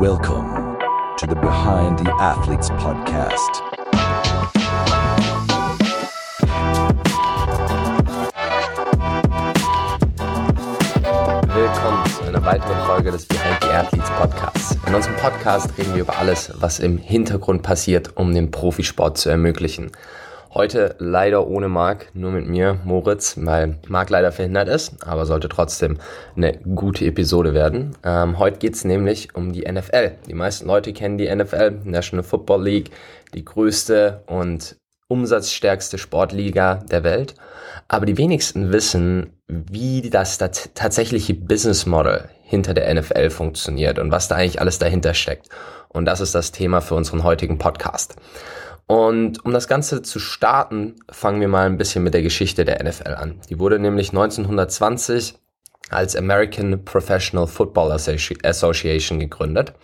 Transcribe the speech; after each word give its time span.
Welcome 0.00 0.78
to 1.16 1.26
the 1.26 1.34
Behind 1.34 1.98
the 1.98 2.08
Athletes 2.20 2.70
podcast. 2.70 3.64
Willkommen 11.52 12.06
zu 12.06 12.22
einer 12.28 12.44
weiteren 12.44 12.78
Folge 12.86 13.10
des 13.10 13.26
Behind 13.26 13.60
the 13.60 13.70
Athletes 13.70 14.08
Podcasts. 14.10 14.76
In 14.86 14.94
unserem 14.94 15.16
Podcast 15.16 15.76
reden 15.76 15.92
wir 15.94 16.02
über 16.02 16.16
alles, 16.16 16.52
was 16.54 16.78
im 16.78 16.98
Hintergrund 16.98 17.64
passiert, 17.64 18.16
um 18.16 18.32
den 18.32 18.52
Profisport 18.52 19.18
zu 19.18 19.30
ermöglichen. 19.30 19.90
Heute 20.54 20.96
leider 20.98 21.46
ohne 21.46 21.68
Marc, 21.68 22.08
nur 22.14 22.30
mit 22.30 22.48
mir, 22.48 22.78
Moritz, 22.84 23.36
weil 23.36 23.76
Marc 23.86 24.08
leider 24.08 24.32
verhindert 24.32 24.68
ist, 24.68 24.94
aber 25.06 25.26
sollte 25.26 25.48
trotzdem 25.48 25.98
eine 26.36 26.58
gute 26.58 27.04
Episode 27.04 27.52
werden. 27.52 27.96
Ähm, 28.02 28.38
heute 28.38 28.58
geht's 28.58 28.84
nämlich 28.84 29.34
um 29.34 29.52
die 29.52 29.70
NFL. 29.70 30.12
Die 30.26 30.34
meisten 30.34 30.66
Leute 30.66 30.94
kennen 30.94 31.18
die 31.18 31.34
NFL, 31.34 31.80
National 31.84 32.24
Football 32.24 32.64
League, 32.64 32.90
die 33.34 33.44
größte 33.44 34.22
und 34.26 34.76
umsatzstärkste 35.08 35.98
Sportliga 35.98 36.76
der 36.90 37.04
Welt. 37.04 37.34
Aber 37.88 38.06
die 38.06 38.18
wenigsten 38.18 38.72
wissen, 38.72 39.34
wie 39.48 40.08
das 40.08 40.38
tatsächliche 40.38 41.34
Business 41.34 41.86
Model 41.86 42.28
hinter 42.42 42.72
der 42.72 42.92
NFL 42.94 43.30
funktioniert 43.30 43.98
und 43.98 44.10
was 44.10 44.28
da 44.28 44.36
eigentlich 44.36 44.60
alles 44.60 44.78
dahinter 44.78 45.12
steckt. 45.12 45.48
Und 45.88 46.04
das 46.06 46.20
ist 46.20 46.34
das 46.34 46.52
Thema 46.52 46.80
für 46.80 46.94
unseren 46.94 47.24
heutigen 47.24 47.58
Podcast. 47.58 48.16
Und 48.88 49.44
um 49.44 49.52
das 49.52 49.68
Ganze 49.68 50.00
zu 50.00 50.18
starten, 50.18 50.96
fangen 51.10 51.42
wir 51.42 51.48
mal 51.48 51.66
ein 51.66 51.76
bisschen 51.76 52.02
mit 52.02 52.14
der 52.14 52.22
Geschichte 52.22 52.64
der 52.64 52.82
NFL 52.82 53.14
an. 53.14 53.38
Die 53.50 53.58
wurde 53.58 53.78
nämlich 53.78 54.08
1920 54.10 55.34
als 55.90 56.16
American 56.16 56.84
Professional 56.84 57.46
Football 57.46 57.92
Association 57.92 59.20
gegründet. 59.20 59.74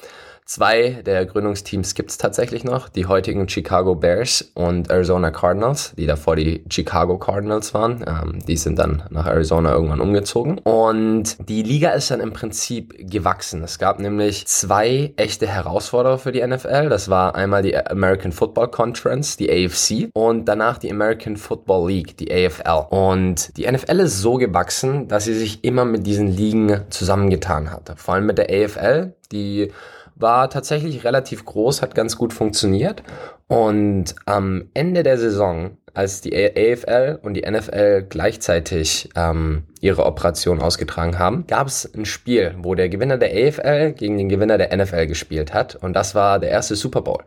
Zwei 0.47 1.03
der 1.07 1.25
Gründungsteams 1.25 1.95
gibt 1.95 2.11
es 2.11 2.19
tatsächlich 2.19 2.65
noch, 2.65 2.91
die 2.91 3.07
heutigen 3.07 3.49
Chicago 3.49 3.95
Bears 3.95 4.51
und 4.53 4.91
Arizona 4.91 5.31
Cardinals, 5.31 5.95
die 5.97 6.07
davor 6.07 6.37
die 6.37 6.63
Chicago 6.69 7.17
Cardinals 7.17 7.73
waren. 7.73 8.05
Ähm, 8.07 8.45
die 8.47 8.59
sind 8.59 8.79
dann 8.79 9.05
nach 9.09 9.27
Arizona 9.27 9.73
irgendwann 9.73 10.03
umgezogen. 10.03 10.59
Und 10.59 11.49
die 11.49 11.63
Liga 11.63 11.93
ist 11.93 12.11
dann 12.11 12.21
im 12.21 12.35
Prinzip 12.35 12.95
gewachsen. 13.11 13.63
Es 13.65 13.79
gab 13.79 13.99
nämlich 13.99 14.47
zwei 14.47 15.15
echte 15.17 15.47
Herausforderer 15.47 16.19
für 16.19 16.31
die 16.31 16.47
NFL. 16.47 16.91
Das 16.91 17.09
war 17.09 17.35
einmal 17.35 17.63
die 17.63 17.75
American 17.75 18.31
Football 18.31 18.69
Conference, 18.69 19.39
die 19.39 19.51
AFC, 19.51 20.11
und 20.13 20.45
danach 20.45 20.77
die 20.77 20.91
American 20.91 21.39
Football 21.39 21.89
League, 21.89 22.19
die 22.19 22.31
AFL. 22.31 22.89
Und 22.91 23.57
die 23.57 23.67
NFL 23.67 24.01
ist 24.01 24.21
so 24.21 24.35
gewachsen, 24.35 25.09
dass 25.09 25.25
sie 25.25 25.35
sich 25.35 25.65
immer 25.65 25.87
mit 25.87 26.07
diesen 26.07 26.29
Ligen 26.29 26.83
zusammengetan 26.91 27.71
hat. 27.71 27.95
Vor 27.97 28.13
allem 28.13 28.27
mit 28.27 28.37
der 28.37 28.51
AFL, 28.51 29.15
die 29.33 29.73
war 30.17 30.51
tatsächlich 30.51 31.05
relativ 31.05 31.45
groß, 31.45 31.83
hat 31.83 31.95
ganz 31.95 32.17
gut 32.17 32.33
funktioniert. 32.33 33.03
Und 33.47 34.15
am 34.27 34.69
Ende 34.75 35.03
der 35.03 35.19
Saison, 35.19 35.77
als 35.93 36.21
die 36.21 36.35
AFL 36.35 37.19
und 37.23 37.35
die 37.35 37.49
NFL 37.49 38.07
gleichzeitig 38.09 39.11
ähm, 39.17 39.65
ihre 39.81 40.07
Operation 40.07 40.61
ausgetragen 40.61 41.19
haben, 41.19 41.47
gab 41.47 41.67
es 41.67 41.93
ein 41.95 42.05
Spiel, 42.05 42.55
wo 42.59 42.75
der 42.75 42.89
Gewinner 42.89 43.19
der 43.19 43.31
AFL 43.31 43.93
gegen 43.93 44.17
den 44.19 44.29
Gewinner 44.29 44.59
der 44.59 44.77
NFL 44.77 45.07
gespielt 45.07 45.53
hat. 45.53 45.77
Und 45.77 45.95
das 45.95 46.15
war 46.15 46.39
der 46.39 46.51
erste 46.51 46.75
Super 46.75 47.03
Bowl. 47.03 47.23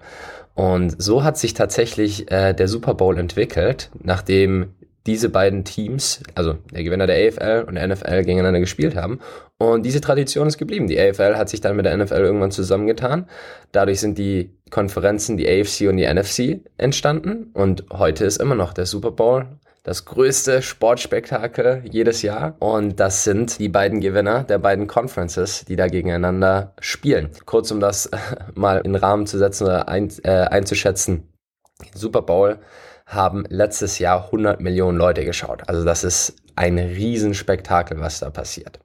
Und 0.56 1.02
so 1.02 1.24
hat 1.24 1.38
sich 1.38 1.54
tatsächlich 1.54 2.32
äh, 2.32 2.54
der 2.54 2.68
Super 2.68 2.96
Bowl 2.96 3.18
entwickelt, 3.20 3.92
nachdem 4.02 4.74
diese 5.08 5.30
beiden 5.30 5.64
Teams, 5.64 6.22
also 6.36 6.56
der 6.72 6.84
Gewinner 6.84 7.08
der 7.08 7.28
AFL 7.28 7.66
und 7.68 7.76
der 7.76 7.88
NFL 7.88 8.24
gegeneinander 8.24 8.60
gespielt 8.60 8.96
haben. 8.96 9.20
Und 9.58 9.84
diese 9.84 10.02
Tradition 10.02 10.48
ist 10.48 10.58
geblieben. 10.58 10.88
Die 10.88 11.00
AFL 11.00 11.36
hat 11.36 11.50
sich 11.50 11.62
dann 11.62 11.76
mit 11.76 11.86
der 11.86 11.98
NFL 11.98 12.16
irgendwann 12.16 12.52
zusammengetan. 12.52 13.28
Dadurch 13.72 14.00
sind 14.00 14.18
die 14.18 14.52
Konferenzen, 14.70 15.38
die 15.38 15.48
AFC 15.50 15.88
und 15.90 15.98
die 15.98 16.06
NFC 16.06 16.62
entstanden. 16.78 17.50
Und 17.54 17.86
heute 17.92 18.26
ist 18.26 18.38
immer 18.38 18.56
noch 18.56 18.74
der 18.74 18.86
Super 18.86 19.12
Bowl 19.12 19.48
das 19.88 20.04
größte 20.04 20.62
Sportspektakel 20.62 21.82
jedes 21.90 22.22
Jahr. 22.22 22.58
Und 22.60 23.00
das 23.00 23.24
sind 23.24 23.58
die 23.58 23.70
beiden 23.70 24.02
Gewinner 24.02 24.44
der 24.44 24.58
beiden 24.58 24.86
Conferences, 24.86 25.64
die 25.64 25.78
da 25.78 25.88
gegeneinander 25.88 26.74
spielen. 26.80 27.30
Kurz 27.46 27.72
um 27.72 27.80
das 27.80 28.12
mal 28.54 28.82
in 28.84 28.96
Rahmen 28.96 29.26
zu 29.28 29.38
setzen 29.38 29.64
oder 29.64 29.88
ein, 29.88 30.12
äh, 30.24 30.30
einzuschätzen. 30.30 31.30
Super 31.96 32.22
Bowl 32.22 32.60
haben 33.08 33.46
letztes 33.50 34.00
Jahr 34.00 34.26
100 34.26 34.62
Millionen 34.62 34.98
Leute 34.98 35.26
geschaut. 35.26 35.64
Also 35.68 35.84
das 35.84 36.04
ist 36.04 36.36
ein 36.56 36.78
Riesenspektakel, 36.78 38.00
was 38.00 38.20
da 38.20 38.30
passiert. 38.30 38.80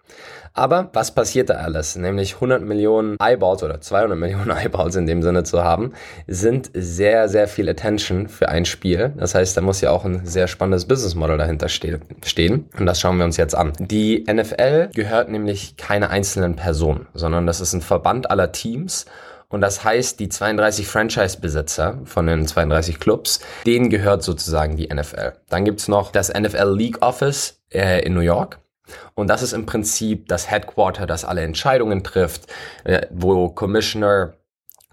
Aber 0.55 0.91
was 0.93 1.15
passiert 1.15 1.49
da 1.49 1.55
alles? 1.55 1.97
Nämlich 1.97 2.35
100 2.35 2.63
Millionen 2.63 3.17
Eyeballs 3.19 3.63
oder 3.63 3.81
200 3.81 4.19
Millionen 4.19 4.51
Eyeballs 4.57 4.97
in 4.97 5.07
dem 5.07 5.23
Sinne 5.23 5.45
zu 5.45 5.65
haben, 5.65 5.93
sind 6.27 6.71
sehr, 6.75 7.29
sehr 7.29 7.49
viel 7.49 7.69
Attention 7.69 8.29
für 8.29 8.51
ein 8.51 8.67
Spiel. 8.67 9.13
Das 9.17 9.35
heißt, 9.35 9.57
da 9.57 9.63
muss 9.63 9.81
ja 9.81 9.91
auch 9.91 10.05
ein 10.05 10.27
sehr 10.27 10.49
spannendes 10.49 10.85
Business 10.85 11.15
Model 11.15 11.39
dahinter 11.39 11.69
stehen. 11.69 12.69
Und 12.79 12.87
das 12.87 13.01
schauen 13.01 13.17
wir 13.17 13.25
uns 13.25 13.39
jetzt 13.39 13.55
an. 13.55 13.73
Die 13.79 14.27
NFL 14.31 14.91
gehört 14.95 15.31
nämlich 15.31 15.79
keine 15.79 16.11
einzelnen 16.11 16.55
Personen, 16.55 17.07
sondern 17.15 17.47
das 17.47 17.63
ist 17.63 17.73
ein 17.73 17.81
Verband 17.81 18.31
aller 18.31 18.53
Teams 18.53 19.07
und 19.53 19.61
das 19.61 19.85
heißt, 19.85 20.19
die 20.19 20.31
32 20.31 20.89
Franchise-Besitzer 20.89 22.01
von 22.05 22.27
den 22.27 22.47
32 22.47 22.99
Clubs, 22.99 23.41
denen 23.67 23.91
gehört 23.91 24.23
sozusagen 24.23 24.77
die 24.77 24.89
NFL. 24.93 25.35
Dann 25.51 25.67
gibt's 25.67 25.89
noch 25.89 26.11
das 26.11 26.33
NFL 26.33 26.75
League 26.75 27.03
Office 27.03 27.61
äh, 27.71 28.03
in 28.03 28.15
New 28.15 28.21
York. 28.21 28.61
Und 29.15 29.29
das 29.29 29.43
ist 29.43 29.53
im 29.53 29.67
Prinzip 29.67 30.27
das 30.29 30.51
Headquarter, 30.51 31.05
das 31.05 31.27
alle 31.27 31.43
Entscheidungen 31.43 32.03
trifft, 32.03 32.51
äh, 32.85 33.07
wo 33.11 33.51
Commissioner 33.51 34.33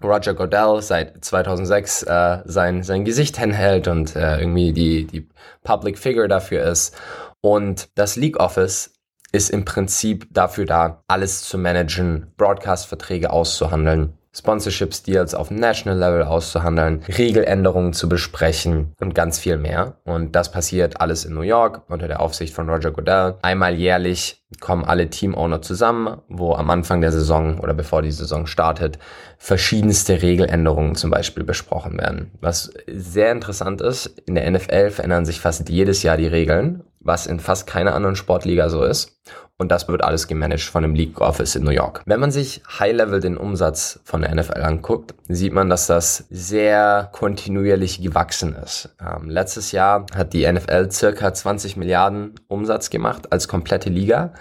Roger 0.02 0.34
Goodell 0.34 0.82
seit 0.82 1.24
2006 1.24 2.02
äh, 2.02 2.38
sein, 2.44 2.82
sein 2.82 3.06
Gesicht 3.06 3.38
hinhält 3.38 3.88
und 3.88 4.14
äh, 4.14 4.40
irgendwie 4.40 4.74
die, 4.74 5.06
die 5.06 5.26
Public 5.64 5.98
Figure 5.98 6.28
dafür 6.28 6.64
ist. 6.64 6.94
Und 7.40 7.88
das 7.94 8.16
League 8.16 8.38
Office 8.38 8.92
ist 9.32 9.48
im 9.48 9.64
Prinzip 9.64 10.26
dafür 10.30 10.66
da, 10.66 11.02
alles 11.08 11.44
zu 11.44 11.56
managen, 11.56 12.32
Broadcast-Verträge 12.36 13.30
auszuhandeln 13.30 14.18
Sponsorships-Deals 14.32 15.34
auf 15.34 15.50
National 15.50 15.98
Level 15.98 16.22
auszuhandeln, 16.22 17.02
Regeländerungen 17.18 17.92
zu 17.92 18.08
besprechen 18.08 18.94
und 19.00 19.14
ganz 19.14 19.38
viel 19.38 19.56
mehr. 19.56 19.96
Und 20.04 20.36
das 20.36 20.52
passiert 20.52 21.00
alles 21.00 21.24
in 21.24 21.34
New 21.34 21.40
York 21.40 21.82
unter 21.88 22.06
der 22.06 22.20
Aufsicht 22.20 22.54
von 22.54 22.68
Roger 22.68 22.92
Goodell. 22.92 23.34
Einmal 23.42 23.74
jährlich 23.74 24.42
kommen 24.60 24.84
alle 24.84 25.10
Team-Owner 25.10 25.62
zusammen, 25.62 26.22
wo 26.28 26.54
am 26.54 26.70
Anfang 26.70 27.00
der 27.00 27.12
Saison 27.12 27.58
oder 27.58 27.74
bevor 27.74 28.02
die 28.02 28.12
Saison 28.12 28.46
startet, 28.46 28.98
verschiedenste 29.38 30.22
Regeländerungen 30.22 30.94
zum 30.94 31.10
Beispiel 31.10 31.44
besprochen 31.44 31.98
werden. 31.98 32.30
Was 32.40 32.72
sehr 32.86 33.32
interessant 33.32 33.80
ist, 33.80 34.06
in 34.26 34.36
der 34.36 34.48
NFL 34.50 34.90
verändern 34.90 35.24
sich 35.24 35.40
fast 35.40 35.68
jedes 35.68 36.02
Jahr 36.02 36.16
die 36.16 36.26
Regeln, 36.26 36.84
was 37.00 37.26
in 37.26 37.40
fast 37.40 37.66
keiner 37.66 37.94
anderen 37.94 38.16
Sportliga 38.16 38.68
so 38.68 38.84
ist. 38.84 39.20
Und 39.60 39.70
das 39.70 39.86
wird 39.88 40.02
alles 40.02 40.26
gemanagt 40.26 40.62
von 40.62 40.84
einem 40.84 40.94
League 40.94 41.20
Office 41.20 41.54
in 41.54 41.64
New 41.64 41.70
York. 41.70 42.00
Wenn 42.06 42.18
man 42.18 42.30
sich 42.30 42.62
High-Level 42.78 43.20
den 43.20 43.36
Umsatz 43.36 44.00
von 44.04 44.22
der 44.22 44.34
NFL 44.34 44.62
anguckt, 44.62 45.14
sieht 45.28 45.52
man, 45.52 45.68
dass 45.68 45.86
das 45.86 46.24
sehr 46.30 47.10
kontinuierlich 47.12 48.00
gewachsen 48.00 48.54
ist. 48.54 48.88
Ähm, 48.98 49.28
letztes 49.28 49.72
Jahr 49.72 50.06
hat 50.14 50.32
die 50.32 50.50
NFL 50.50 50.90
circa 50.90 51.34
20 51.34 51.76
Milliarden 51.76 52.36
Umsatz 52.48 52.88
gemacht 52.88 53.30
als 53.32 53.48
komplette 53.48 53.90
Liga, 53.90 54.32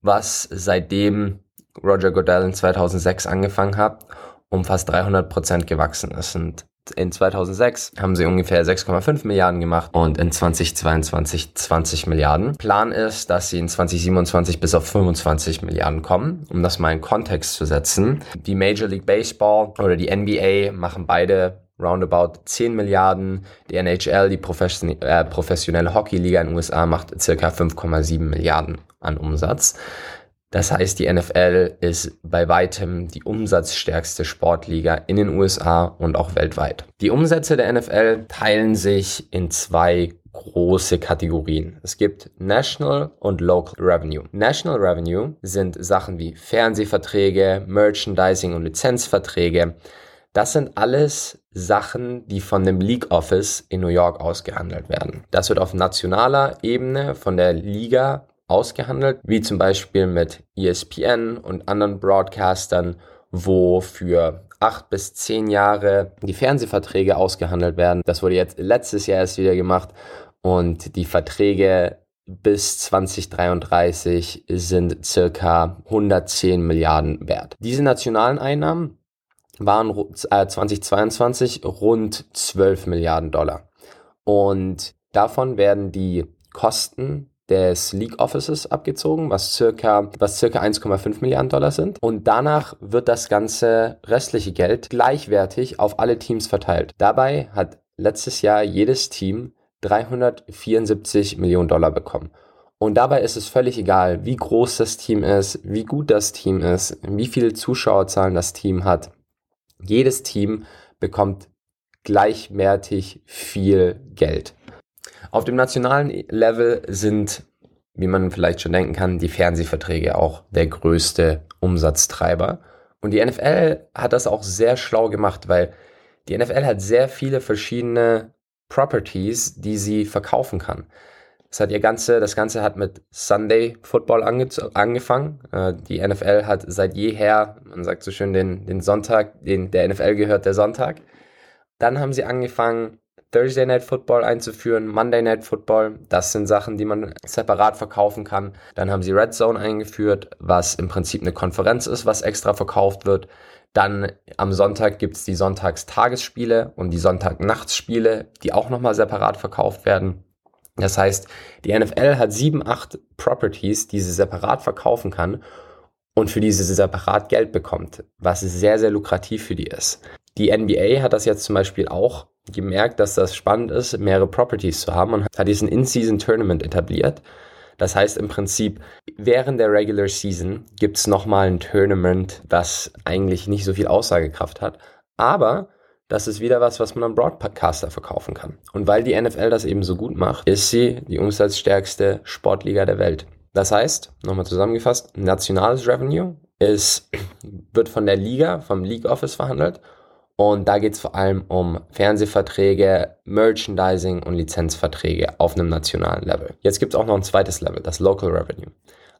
was 0.00 0.48
seitdem 0.50 1.40
Roger 1.84 2.10
Goodell 2.10 2.44
in 2.44 2.54
2006 2.54 3.26
angefangen 3.26 3.76
hat, 3.76 4.06
um 4.48 4.64
fast 4.64 4.88
300 4.88 5.28
Prozent 5.28 5.66
gewachsen 5.66 6.10
ist. 6.10 6.36
Und 6.36 6.64
in 6.96 7.12
2006 7.12 7.92
haben 8.00 8.16
sie 8.16 8.24
ungefähr 8.24 8.64
6,5 8.64 9.26
Milliarden 9.26 9.60
gemacht 9.60 9.90
und 9.94 10.18
in 10.18 10.32
2022 10.32 11.54
20 11.54 12.06
Milliarden. 12.06 12.56
Plan 12.56 12.92
ist, 12.92 13.30
dass 13.30 13.50
sie 13.50 13.58
in 13.58 13.68
2027 13.68 14.60
bis 14.60 14.74
auf 14.74 14.86
25 14.86 15.62
Milliarden 15.62 16.02
kommen. 16.02 16.46
Um 16.50 16.62
das 16.62 16.78
mal 16.78 16.92
in 16.92 17.00
Kontext 17.00 17.54
zu 17.54 17.64
setzen, 17.64 18.22
die 18.34 18.54
Major 18.54 18.88
League 18.88 19.06
Baseball 19.06 19.72
oder 19.78 19.96
die 19.96 20.14
NBA 20.14 20.72
machen 20.72 21.06
beide 21.06 21.62
roundabout 21.80 22.40
10 22.44 22.74
Milliarden. 22.74 23.44
Die 23.70 23.76
NHL, 23.76 24.28
die 24.28 24.36
Profession 24.36 25.00
äh, 25.00 25.24
professionelle 25.24 25.94
Hockeyliga 25.94 26.40
in 26.40 26.48
den 26.48 26.56
USA, 26.56 26.86
macht 26.86 27.20
circa 27.20 27.48
5,7 27.48 28.18
Milliarden 28.20 28.78
an 29.00 29.16
Umsatz. 29.16 29.74
Das 30.52 30.70
heißt, 30.70 30.98
die 30.98 31.10
NFL 31.10 31.78
ist 31.80 32.18
bei 32.22 32.46
weitem 32.46 33.08
die 33.08 33.22
umsatzstärkste 33.22 34.26
Sportliga 34.26 34.94
in 35.06 35.16
den 35.16 35.30
USA 35.30 35.84
und 35.84 36.14
auch 36.14 36.36
weltweit. 36.36 36.84
Die 37.00 37.10
Umsätze 37.10 37.56
der 37.56 37.72
NFL 37.72 38.26
teilen 38.28 38.74
sich 38.74 39.32
in 39.32 39.50
zwei 39.50 40.12
große 40.32 40.98
Kategorien. 40.98 41.80
Es 41.82 41.96
gibt 41.96 42.30
National 42.38 43.12
und 43.18 43.40
Local 43.40 43.82
Revenue. 43.82 44.24
National 44.32 44.78
Revenue 44.78 45.36
sind 45.40 45.82
Sachen 45.82 46.18
wie 46.18 46.34
Fernsehverträge, 46.34 47.64
Merchandising 47.66 48.52
und 48.52 48.64
Lizenzverträge. 48.64 49.76
Das 50.34 50.52
sind 50.52 50.76
alles 50.76 51.38
Sachen, 51.52 52.26
die 52.28 52.40
von 52.40 52.64
dem 52.64 52.80
League 52.80 53.10
Office 53.10 53.64
in 53.70 53.80
New 53.80 53.88
York 53.88 54.20
ausgehandelt 54.20 54.90
werden. 54.90 55.24
Das 55.30 55.48
wird 55.48 55.58
auf 55.58 55.72
nationaler 55.72 56.58
Ebene 56.62 57.14
von 57.14 57.38
der 57.38 57.54
Liga 57.54 58.26
ausgehandelt, 58.48 59.20
wie 59.24 59.40
zum 59.40 59.58
Beispiel 59.58 60.06
mit 60.06 60.42
ESPN 60.56 61.36
und 61.38 61.68
anderen 61.68 62.00
Broadcastern 62.00 62.96
wo 63.32 63.80
für 63.80 64.44
acht 64.60 64.90
bis 64.90 65.14
zehn 65.14 65.48
Jahre 65.48 66.12
die 66.22 66.34
Fernsehverträge 66.34 67.16
ausgehandelt 67.16 67.76
werden. 67.76 68.02
Das 68.04 68.22
wurde 68.22 68.36
jetzt 68.36 68.58
letztes 68.58 69.06
Jahr 69.06 69.20
erst 69.20 69.38
wieder 69.38 69.56
gemacht 69.56 69.88
und 70.42 70.94
die 70.94 71.06
Verträge 71.06 71.98
bis 72.26 72.78
2033 72.78 74.44
sind 74.48 75.04
circa 75.04 75.82
110 75.86 76.62
Milliarden 76.62 77.26
wert. 77.26 77.56
Diese 77.58 77.82
nationalen 77.82 78.38
Einnahmen 78.38 78.98
waren 79.58 79.90
äh, 80.30 80.46
2022 80.46 81.64
rund 81.64 82.24
12 82.36 82.86
Milliarden 82.86 83.32
Dollar. 83.32 83.68
Und 84.24 84.94
davon 85.12 85.56
werden 85.56 85.90
die 85.90 86.26
Kosten 86.52 87.31
des 87.48 87.92
League 87.92 88.18
Offices 88.18 88.70
abgezogen, 88.70 89.30
was 89.30 89.54
circa, 89.54 90.10
was 90.18 90.38
circa 90.38 90.60
1,5 90.60 91.16
Milliarden 91.20 91.48
Dollar 91.48 91.70
sind. 91.70 91.98
Und 92.00 92.24
danach 92.24 92.76
wird 92.80 93.08
das 93.08 93.28
ganze 93.28 93.98
restliche 94.06 94.52
Geld 94.52 94.90
gleichwertig 94.90 95.78
auf 95.78 95.98
alle 95.98 96.18
Teams 96.18 96.46
verteilt. 96.46 96.92
Dabei 96.98 97.48
hat 97.52 97.78
letztes 97.96 98.42
Jahr 98.42 98.62
jedes 98.62 99.08
Team 99.08 99.52
374 99.82 101.38
Millionen 101.38 101.68
Dollar 101.68 101.90
bekommen. 101.90 102.30
Und 102.78 102.94
dabei 102.94 103.22
ist 103.22 103.36
es 103.36 103.48
völlig 103.48 103.78
egal, 103.78 104.24
wie 104.24 104.34
groß 104.34 104.78
das 104.78 104.96
Team 104.96 105.22
ist, 105.22 105.60
wie 105.62 105.84
gut 105.84 106.10
das 106.10 106.32
Team 106.32 106.60
ist, 106.60 106.98
wie 107.02 107.28
viele 107.28 107.52
Zuschauerzahlen 107.52 108.34
das 108.34 108.52
Team 108.52 108.84
hat. 108.84 109.12
Jedes 109.80 110.22
Team 110.22 110.64
bekommt 110.98 111.48
gleichwertig 112.02 113.20
viel 113.24 114.00
Geld. 114.14 114.54
Auf 115.32 115.44
dem 115.44 115.56
nationalen 115.56 116.10
Level 116.28 116.82
sind, 116.88 117.42
wie 117.94 118.06
man 118.06 118.30
vielleicht 118.30 118.60
schon 118.60 118.72
denken 118.72 118.92
kann, 118.92 119.18
die 119.18 119.28
Fernsehverträge 119.28 120.14
auch 120.14 120.44
der 120.50 120.66
größte 120.66 121.42
Umsatztreiber. 121.58 122.60
Und 123.00 123.12
die 123.12 123.24
NFL 123.24 123.88
hat 123.94 124.12
das 124.12 124.26
auch 124.26 124.42
sehr 124.42 124.76
schlau 124.76 125.08
gemacht, 125.08 125.48
weil 125.48 125.72
die 126.28 126.36
NFL 126.36 126.66
hat 126.66 126.82
sehr 126.82 127.08
viele 127.08 127.40
verschiedene 127.40 128.34
Properties, 128.68 129.54
die 129.56 129.78
sie 129.78 130.04
verkaufen 130.04 130.58
kann. 130.58 130.86
Das 131.48 131.60
hat 131.60 131.70
ihr 131.70 131.80
ganze, 131.80 132.20
das 132.20 132.36
Ganze 132.36 132.62
hat 132.62 132.76
mit 132.76 133.02
Sunday 133.10 133.76
Football 133.82 134.22
ange 134.22 134.48
angefangen. 134.74 135.40
Äh, 135.50 135.74
die 135.74 136.06
NFL 136.06 136.44
hat 136.44 136.64
seit 136.66 136.94
jeher, 136.94 137.56
man 137.64 137.84
sagt 137.84 138.02
so 138.02 138.10
schön, 138.10 138.32
den, 138.32 138.66
den 138.66 138.80
Sonntag, 138.80 139.42
den, 139.42 139.70
der 139.70 139.88
NFL 139.88 140.14
gehört 140.14 140.44
der 140.44 140.54
Sonntag. 140.54 141.02
Dann 141.78 142.00
haben 142.00 142.12
sie 142.12 142.24
angefangen, 142.24 142.98
Thursday 143.32 143.64
Night 143.64 143.82
Football 143.82 144.24
einzuführen, 144.24 144.86
Monday 144.86 145.22
Night 145.22 145.44
Football. 145.44 145.98
Das 146.10 146.32
sind 146.32 146.46
Sachen, 146.46 146.76
die 146.76 146.84
man 146.84 147.14
separat 147.24 147.76
verkaufen 147.78 148.24
kann. 148.24 148.52
Dann 148.74 148.90
haben 148.90 149.02
sie 149.02 149.12
Red 149.12 149.32
Zone 149.32 149.58
eingeführt, 149.58 150.30
was 150.38 150.74
im 150.74 150.88
Prinzip 150.88 151.22
eine 151.22 151.32
Konferenz 151.32 151.86
ist, 151.86 152.04
was 152.04 152.20
extra 152.20 152.52
verkauft 152.52 153.06
wird. 153.06 153.28
Dann 153.72 154.12
am 154.36 154.52
Sonntag 154.52 154.98
gibt 154.98 155.16
es 155.16 155.24
die 155.24 155.34
Sonntagstagesspiele 155.34 156.72
und 156.76 156.90
die 156.90 156.98
Sonntagnachtsspiele, 156.98 158.28
die 158.42 158.52
auch 158.52 158.68
nochmal 158.68 158.94
separat 158.94 159.38
verkauft 159.38 159.86
werden. 159.86 160.24
Das 160.76 160.98
heißt, 160.98 161.26
die 161.64 161.78
NFL 161.78 162.16
hat 162.16 162.32
sieben, 162.32 162.66
acht 162.66 162.98
Properties, 163.16 163.88
die 163.88 164.00
sie 164.00 164.12
separat 164.12 164.62
verkaufen 164.62 165.10
kann 165.10 165.42
und 166.14 166.30
für 166.30 166.40
die 166.40 166.52
sie 166.52 166.64
separat 166.64 167.30
Geld 167.30 167.52
bekommt, 167.52 168.04
was 168.18 168.40
sehr, 168.40 168.78
sehr 168.78 168.90
lukrativ 168.90 169.46
für 169.46 169.54
die 169.54 169.66
ist. 169.68 170.02
Die 170.38 170.56
NBA 170.56 171.02
hat 171.02 171.12
das 171.12 171.24
jetzt 171.24 171.44
zum 171.44 171.54
Beispiel 171.54 171.88
auch 171.88 172.26
gemerkt, 172.50 173.00
dass 173.00 173.14
das 173.14 173.36
spannend 173.36 173.70
ist, 173.70 173.98
mehrere 173.98 174.26
Properties 174.26 174.80
zu 174.80 174.94
haben 174.94 175.14
und 175.14 175.26
hat 175.36 175.48
diesen 175.48 175.68
In-Season-Tournament 175.68 176.62
etabliert. 176.62 177.22
Das 177.78 177.96
heißt 177.96 178.18
im 178.18 178.28
Prinzip, 178.28 178.80
während 179.16 179.58
der 179.60 179.70
Regular 179.70 180.08
Season 180.08 180.64
gibt 180.78 180.98
es 180.98 181.06
nochmal 181.06 181.48
ein 181.48 181.60
Tournament, 181.60 182.42
das 182.48 182.92
eigentlich 183.04 183.48
nicht 183.48 183.64
so 183.64 183.74
viel 183.74 183.86
Aussagekraft 183.86 184.60
hat, 184.60 184.78
aber 185.16 185.68
das 186.08 186.28
ist 186.28 186.40
wieder 186.40 186.60
was, 186.60 186.78
was 186.78 186.94
man 186.94 187.04
am 187.04 187.14
Broadcaster 187.14 187.90
verkaufen 187.90 188.34
kann. 188.34 188.58
Und 188.72 188.86
weil 188.86 189.02
die 189.02 189.18
NFL 189.18 189.48
das 189.48 189.64
eben 189.64 189.82
so 189.82 189.96
gut 189.96 190.14
macht, 190.14 190.46
ist 190.46 190.68
sie 190.68 191.00
die 191.08 191.18
umsatzstärkste 191.18 192.20
Sportliga 192.24 192.84
der 192.84 192.98
Welt. 192.98 193.26
Das 193.54 193.72
heißt, 193.72 194.12
nochmal 194.24 194.46
zusammengefasst, 194.46 195.16
nationales 195.16 195.86
Revenue 195.86 196.36
ist, 196.58 197.10
wird 197.72 197.88
von 197.88 198.06
der 198.06 198.16
Liga, 198.16 198.60
vom 198.60 198.84
League 198.84 199.06
Office 199.06 199.34
verhandelt. 199.34 199.80
Und 200.36 200.66
da 200.66 200.78
geht 200.78 200.94
es 200.94 201.00
vor 201.00 201.14
allem 201.14 201.44
um 201.48 201.80
Fernsehverträge, 201.90 203.16
Merchandising 203.24 204.22
und 204.22 204.34
Lizenzverträge 204.34 205.38
auf 205.38 205.54
einem 205.54 205.68
nationalen 205.68 206.24
Level. 206.24 206.54
Jetzt 206.60 206.80
gibt 206.80 206.94
es 206.94 206.98
auch 206.98 207.06
noch 207.06 207.14
ein 207.14 207.22
zweites 207.22 207.60
Level, 207.60 207.82
das 207.82 208.00
Local 208.00 208.30
Revenue. 208.30 208.72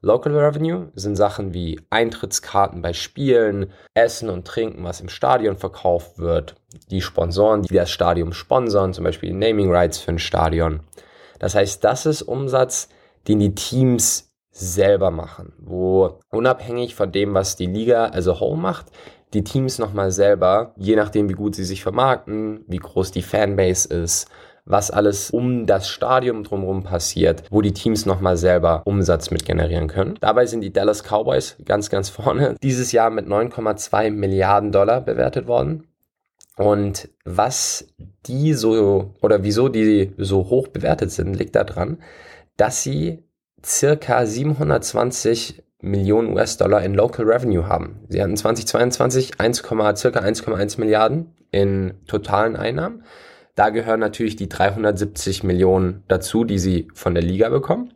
Local 0.04 0.36
Revenue 0.36 0.90
sind 0.96 1.14
Sachen 1.14 1.54
wie 1.54 1.80
Eintrittskarten 1.90 2.82
bei 2.82 2.92
Spielen, 2.92 3.72
Essen 3.94 4.30
und 4.30 4.48
Trinken, 4.48 4.82
was 4.82 5.00
im 5.00 5.08
Stadion 5.08 5.56
verkauft 5.56 6.18
wird, 6.18 6.56
die 6.90 7.00
Sponsoren, 7.02 7.62
die 7.62 7.74
das 7.74 7.90
Stadion 7.90 8.32
sponsern, 8.32 8.94
zum 8.94 9.04
Beispiel 9.04 9.32
Naming 9.32 9.70
Rights 9.70 9.98
für 9.98 10.10
ein 10.10 10.18
Stadion. 10.18 10.80
Das 11.38 11.54
heißt, 11.54 11.84
das 11.84 12.06
ist 12.06 12.22
Umsatz, 12.22 12.88
den 13.28 13.38
die 13.38 13.54
Teams 13.54 14.31
selber 14.52 15.10
machen, 15.10 15.52
wo 15.58 16.20
unabhängig 16.30 16.94
von 16.94 17.10
dem, 17.10 17.34
was 17.34 17.56
die 17.56 17.66
Liga 17.66 18.06
also 18.06 18.38
whole 18.38 18.58
macht, 18.58 18.86
die 19.32 19.44
Teams 19.44 19.78
nochmal 19.78 20.12
selber, 20.12 20.74
je 20.76 20.94
nachdem 20.94 21.28
wie 21.28 21.34
gut 21.34 21.54
sie 21.54 21.64
sich 21.64 21.82
vermarkten, 21.82 22.64
wie 22.68 22.76
groß 22.76 23.12
die 23.12 23.22
Fanbase 23.22 23.88
ist, 23.88 24.28
was 24.64 24.90
alles 24.90 25.30
um 25.30 25.66
das 25.66 25.88
Stadion 25.88 26.44
drumherum 26.44 26.84
passiert, 26.84 27.42
wo 27.50 27.62
die 27.62 27.72
Teams 27.72 28.06
nochmal 28.06 28.36
selber 28.36 28.82
Umsatz 28.84 29.30
mit 29.30 29.44
generieren 29.44 29.88
können. 29.88 30.18
Dabei 30.20 30.46
sind 30.46 30.60
die 30.60 30.72
Dallas 30.72 31.02
Cowboys 31.02 31.56
ganz, 31.64 31.90
ganz 31.90 32.10
vorne. 32.10 32.54
Dieses 32.62 32.92
Jahr 32.92 33.10
mit 33.10 33.26
9,2 33.26 34.10
Milliarden 34.10 34.70
Dollar 34.70 35.00
bewertet 35.00 35.46
worden. 35.46 35.88
Und 36.56 37.08
was 37.24 37.88
die 38.26 38.52
so 38.52 39.14
oder 39.22 39.42
wieso 39.42 39.68
die 39.68 40.12
so 40.18 40.50
hoch 40.50 40.68
bewertet 40.68 41.10
sind, 41.10 41.34
liegt 41.34 41.56
daran, 41.56 41.98
dass 42.56 42.82
sie 42.82 43.24
circa 43.64 44.24
720 44.26 45.62
Millionen 45.80 46.32
US-Dollar 46.32 46.82
in 46.82 46.94
Local 46.94 47.24
Revenue 47.24 47.66
haben. 47.66 48.00
Sie 48.08 48.22
hatten 48.22 48.36
2022 48.36 49.40
1, 49.40 49.58
circa 49.96 50.20
1,1 50.20 50.78
Milliarden 50.78 51.34
in 51.50 51.94
totalen 52.06 52.56
Einnahmen. 52.56 53.02
Da 53.54 53.70
gehören 53.70 54.00
natürlich 54.00 54.36
die 54.36 54.48
370 54.48 55.42
Millionen 55.42 56.04
dazu, 56.08 56.44
die 56.44 56.58
sie 56.58 56.88
von 56.94 57.14
der 57.14 57.22
Liga 57.22 57.48
bekommen. 57.50 57.92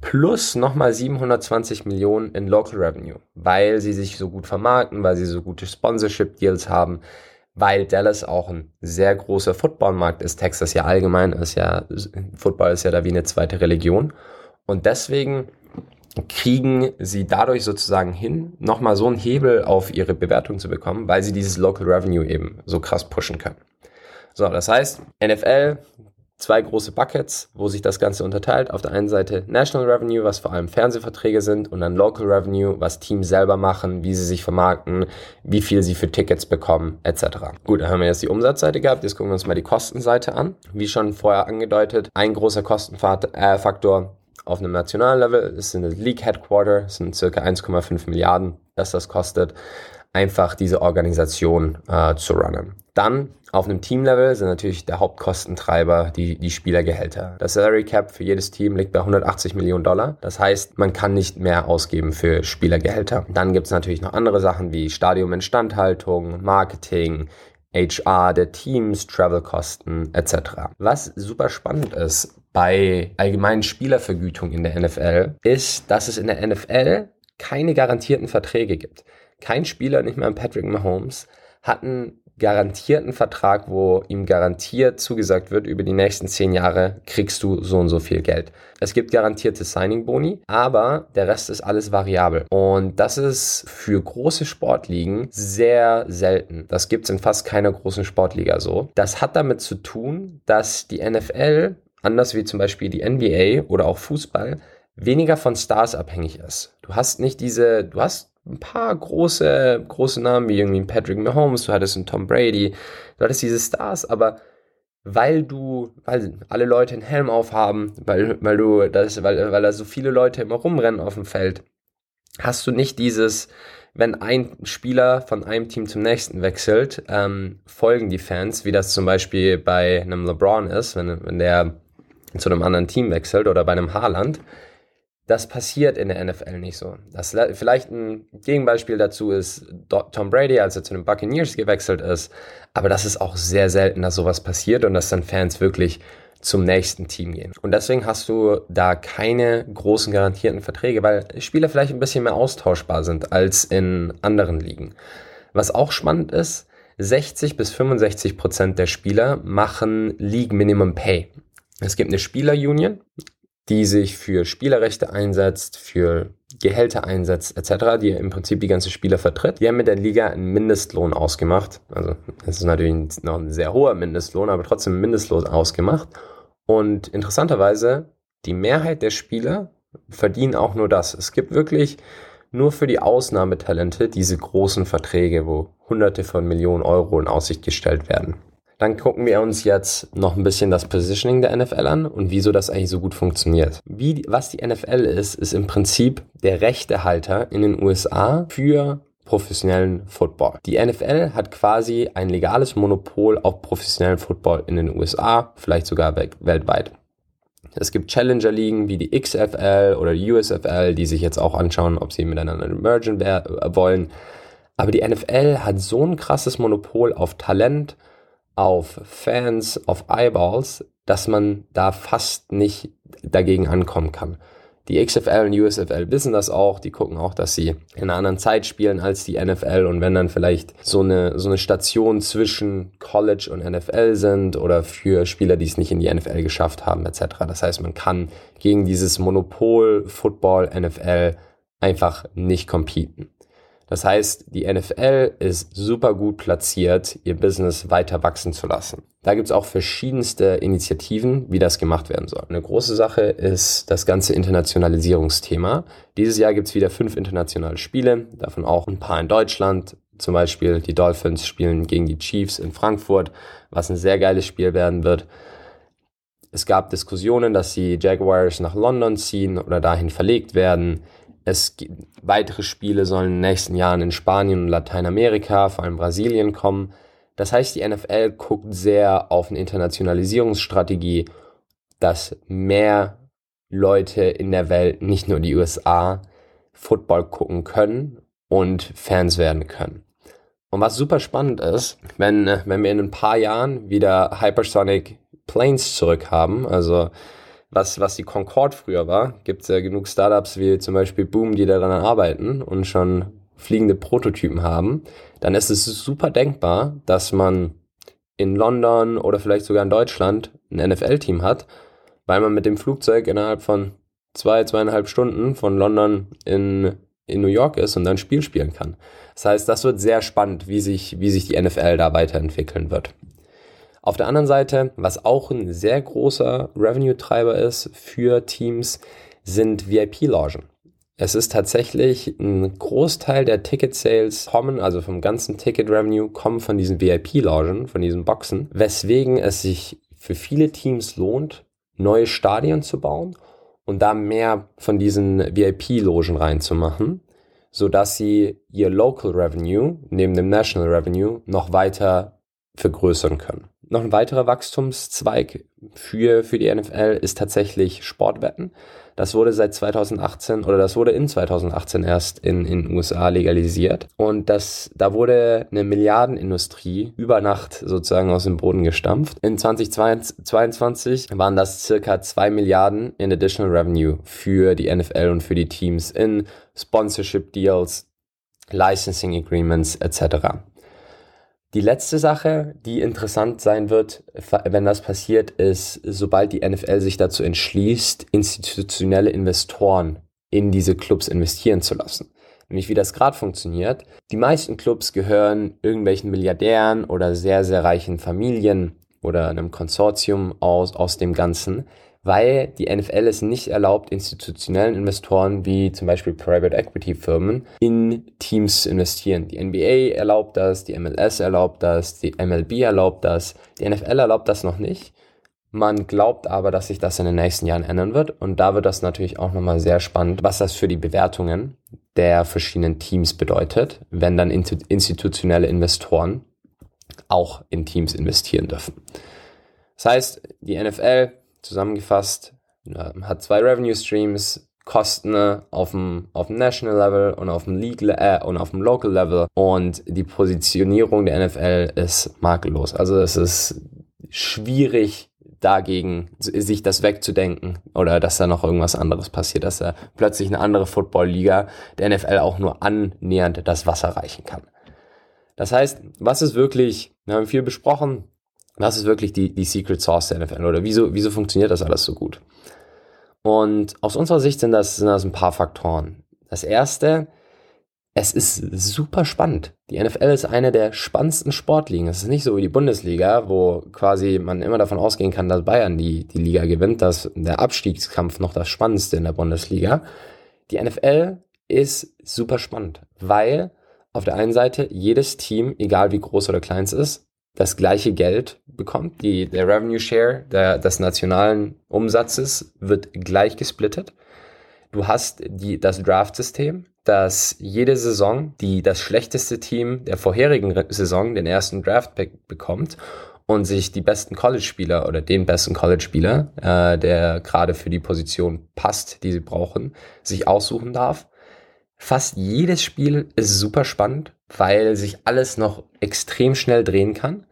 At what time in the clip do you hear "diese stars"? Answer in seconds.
113.42-114.04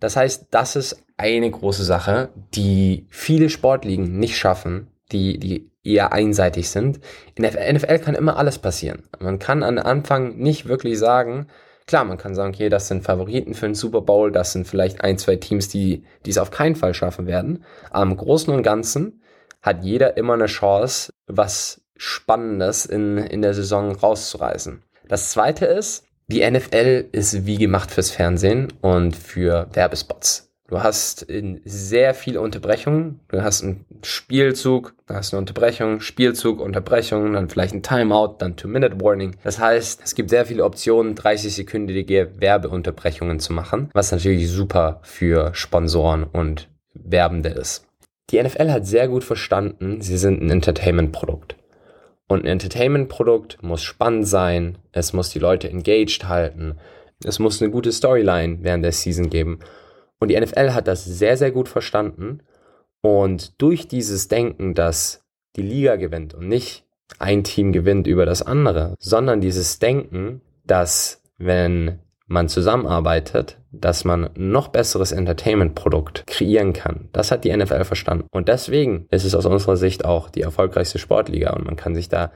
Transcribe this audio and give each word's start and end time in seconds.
Das 0.00 0.16
heißt, 0.16 0.48
das 0.50 0.76
ist 0.76 1.04
eine 1.16 1.50
große 1.50 1.84
Sache, 1.84 2.28
die 2.54 3.06
viele 3.10 3.48
Sportligen 3.48 4.18
nicht 4.18 4.36
schaffen, 4.36 4.88
die, 5.12 5.38
die 5.38 5.70
eher 5.82 6.12
einseitig 6.12 6.68
sind. 6.68 7.00
In 7.34 7.42
der 7.42 7.72
NFL 7.72 7.98
kann 8.00 8.14
immer 8.14 8.36
alles 8.36 8.58
passieren. 8.58 9.04
Man 9.18 9.38
kann 9.38 9.62
am 9.62 9.78
Anfang 9.78 10.36
nicht 10.36 10.66
wirklich 10.66 10.98
sagen, 10.98 11.46
klar, 11.86 12.04
man 12.04 12.18
kann 12.18 12.34
sagen, 12.34 12.52
okay, 12.52 12.68
das 12.68 12.88
sind 12.88 13.04
Favoriten 13.04 13.54
für 13.54 13.66
den 13.66 13.74
Super 13.74 14.02
Bowl, 14.02 14.32
das 14.32 14.52
sind 14.52 14.66
vielleicht 14.66 15.02
ein, 15.02 15.18
zwei 15.18 15.36
Teams, 15.36 15.68
die, 15.68 16.04
die 16.24 16.30
es 16.30 16.38
auf 16.38 16.50
keinen 16.50 16.76
Fall 16.76 16.92
schaffen 16.92 17.26
werden. 17.26 17.64
Aber 17.90 18.02
im 18.02 18.16
Großen 18.16 18.52
und 18.52 18.62
Ganzen 18.62 19.22
hat 19.62 19.84
jeder 19.84 20.16
immer 20.16 20.34
eine 20.34 20.46
Chance, 20.46 21.12
was 21.26 21.80
Spannendes 21.96 22.84
in, 22.84 23.16
in 23.16 23.40
der 23.40 23.54
Saison 23.54 23.92
rauszureißen. 23.92 24.82
Das 25.08 25.30
zweite 25.30 25.66
ist, 25.66 26.05
die 26.28 26.48
NFL 26.48 27.06
ist 27.12 27.46
wie 27.46 27.56
gemacht 27.56 27.90
fürs 27.90 28.10
Fernsehen 28.10 28.68
und 28.80 29.14
für 29.14 29.68
Werbespots. 29.72 30.46
Du 30.68 30.82
hast 30.82 31.26
sehr 31.64 32.14
viele 32.14 32.40
Unterbrechungen. 32.40 33.20
Du 33.28 33.40
hast 33.40 33.62
einen 33.62 33.84
Spielzug, 34.02 34.94
du 35.06 35.14
hast 35.14 35.32
eine 35.32 35.38
Unterbrechung, 35.38 36.00
Spielzug, 36.00 36.60
Unterbrechung, 36.60 37.34
dann 37.34 37.48
vielleicht 37.48 37.72
ein 37.72 37.84
Timeout, 37.84 38.36
dann 38.38 38.56
Two-Minute-Warning. 38.56 39.36
Das 39.44 39.60
heißt, 39.60 40.00
es 40.02 40.16
gibt 40.16 40.30
sehr 40.30 40.44
viele 40.44 40.64
Optionen, 40.64 41.14
30-sekündige 41.14 42.40
Werbeunterbrechungen 42.40 43.38
zu 43.38 43.52
machen, 43.52 43.90
was 43.92 44.10
natürlich 44.10 44.50
super 44.50 44.98
für 45.02 45.54
Sponsoren 45.54 46.24
und 46.24 46.68
Werbende 46.94 47.50
ist. 47.50 47.86
Die 48.30 48.42
NFL 48.42 48.72
hat 48.72 48.86
sehr 48.86 49.06
gut 49.06 49.22
verstanden, 49.22 50.00
sie 50.00 50.16
sind 50.16 50.42
ein 50.42 50.50
Entertainment-Produkt. 50.50 51.54
Und 52.28 52.44
ein 52.44 52.48
Entertainment-Produkt 52.48 53.62
muss 53.62 53.82
spannend 53.82 54.26
sein, 54.26 54.78
es 54.92 55.12
muss 55.12 55.30
die 55.30 55.38
Leute 55.38 55.68
engaged 55.68 56.28
halten, 56.28 56.76
es 57.24 57.38
muss 57.38 57.62
eine 57.62 57.70
gute 57.70 57.92
Storyline 57.92 58.58
während 58.62 58.84
der 58.84 58.92
Season 58.92 59.30
geben. 59.30 59.60
Und 60.18 60.28
die 60.28 60.40
NFL 60.40 60.72
hat 60.72 60.88
das 60.88 61.04
sehr, 61.04 61.36
sehr 61.36 61.50
gut 61.50 61.68
verstanden. 61.68 62.40
Und 63.00 63.60
durch 63.60 63.88
dieses 63.88 64.28
Denken, 64.28 64.74
dass 64.74 65.24
die 65.54 65.62
Liga 65.62 65.96
gewinnt 65.96 66.34
und 66.34 66.48
nicht 66.48 66.84
ein 67.18 67.44
Team 67.44 67.72
gewinnt 67.72 68.06
über 68.06 68.26
das 68.26 68.42
andere, 68.42 68.96
sondern 68.98 69.40
dieses 69.40 69.78
Denken, 69.78 70.40
dass 70.64 71.22
wenn 71.38 72.00
man 72.26 72.48
zusammenarbeitet, 72.48 73.58
dass 73.70 74.04
man 74.04 74.30
noch 74.34 74.68
besseres 74.68 75.12
Entertainment-Produkt 75.12 76.26
kreieren 76.26 76.72
kann. 76.72 77.08
Das 77.12 77.30
hat 77.30 77.44
die 77.44 77.56
NFL 77.56 77.84
verstanden. 77.84 78.26
Und 78.32 78.48
deswegen 78.48 79.06
ist 79.10 79.24
es 79.24 79.34
aus 79.34 79.46
unserer 79.46 79.76
Sicht 79.76 80.04
auch 80.04 80.28
die 80.28 80.42
erfolgreichste 80.42 80.98
Sportliga 80.98 81.52
und 81.52 81.64
man 81.64 81.76
kann 81.76 81.94
sich 81.94 82.08
da, 82.08 82.32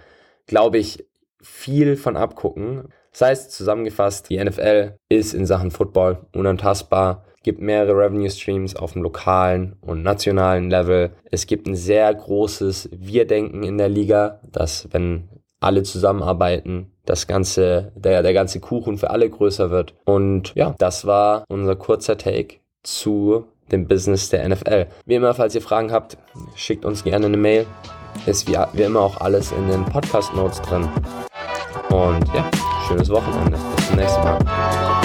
glaube 0.46 0.78
ich, 0.78 1.04
viel 1.42 1.96
von 1.96 2.16
abgucken. 2.16 2.88
Das 3.12 3.22
heißt, 3.22 3.52
zusammengefasst, 3.52 4.30
die 4.30 4.42
NFL 4.42 4.94
ist 5.08 5.34
in 5.34 5.46
Sachen 5.46 5.70
Football 5.70 6.18
unantastbar, 6.34 7.24
gibt 7.42 7.60
mehrere 7.60 7.96
Revenue 7.96 8.30
Streams 8.30 8.76
auf 8.76 8.92
dem 8.92 9.02
lokalen 9.02 9.76
und 9.80 10.02
nationalen 10.02 10.70
Level. 10.70 11.10
Es 11.30 11.46
gibt 11.46 11.66
ein 11.66 11.74
sehr 11.74 12.14
großes 12.14 12.90
Wir-Denken 12.92 13.62
in 13.62 13.78
der 13.78 13.88
Liga, 13.88 14.40
dass 14.52 14.88
wenn 14.92 15.28
alle 15.60 15.82
zusammenarbeiten, 15.82 16.92
das 17.04 17.26
ganze, 17.26 17.92
der, 17.94 18.22
der 18.22 18.32
ganze 18.32 18.60
Kuchen 18.60 18.98
für 18.98 19.10
alle 19.10 19.28
größer 19.28 19.70
wird. 19.70 19.94
Und 20.04 20.52
ja, 20.54 20.74
das 20.78 21.06
war 21.06 21.44
unser 21.48 21.76
kurzer 21.76 22.16
Take 22.16 22.56
zu 22.82 23.44
dem 23.70 23.86
Business 23.86 24.30
der 24.30 24.48
NFL. 24.48 24.86
Wie 25.04 25.14
immer, 25.14 25.34
falls 25.34 25.54
ihr 25.54 25.62
Fragen 25.62 25.92
habt, 25.92 26.16
schickt 26.56 26.84
uns 26.84 27.04
gerne 27.04 27.26
eine 27.26 27.36
Mail. 27.36 27.66
Ist 28.26 28.48
wie, 28.48 28.56
wie 28.72 28.82
immer 28.82 29.00
auch 29.00 29.20
alles 29.20 29.52
in 29.52 29.68
den 29.68 29.84
Podcast 29.84 30.34
Notes 30.34 30.60
drin. 30.62 30.88
Und 31.90 32.26
ja, 32.34 32.50
schönes 32.88 33.08
Wochenende. 33.10 33.58
Bis 33.76 33.86
zum 33.86 33.96
nächsten 33.96 34.24
Mal. 34.24 34.99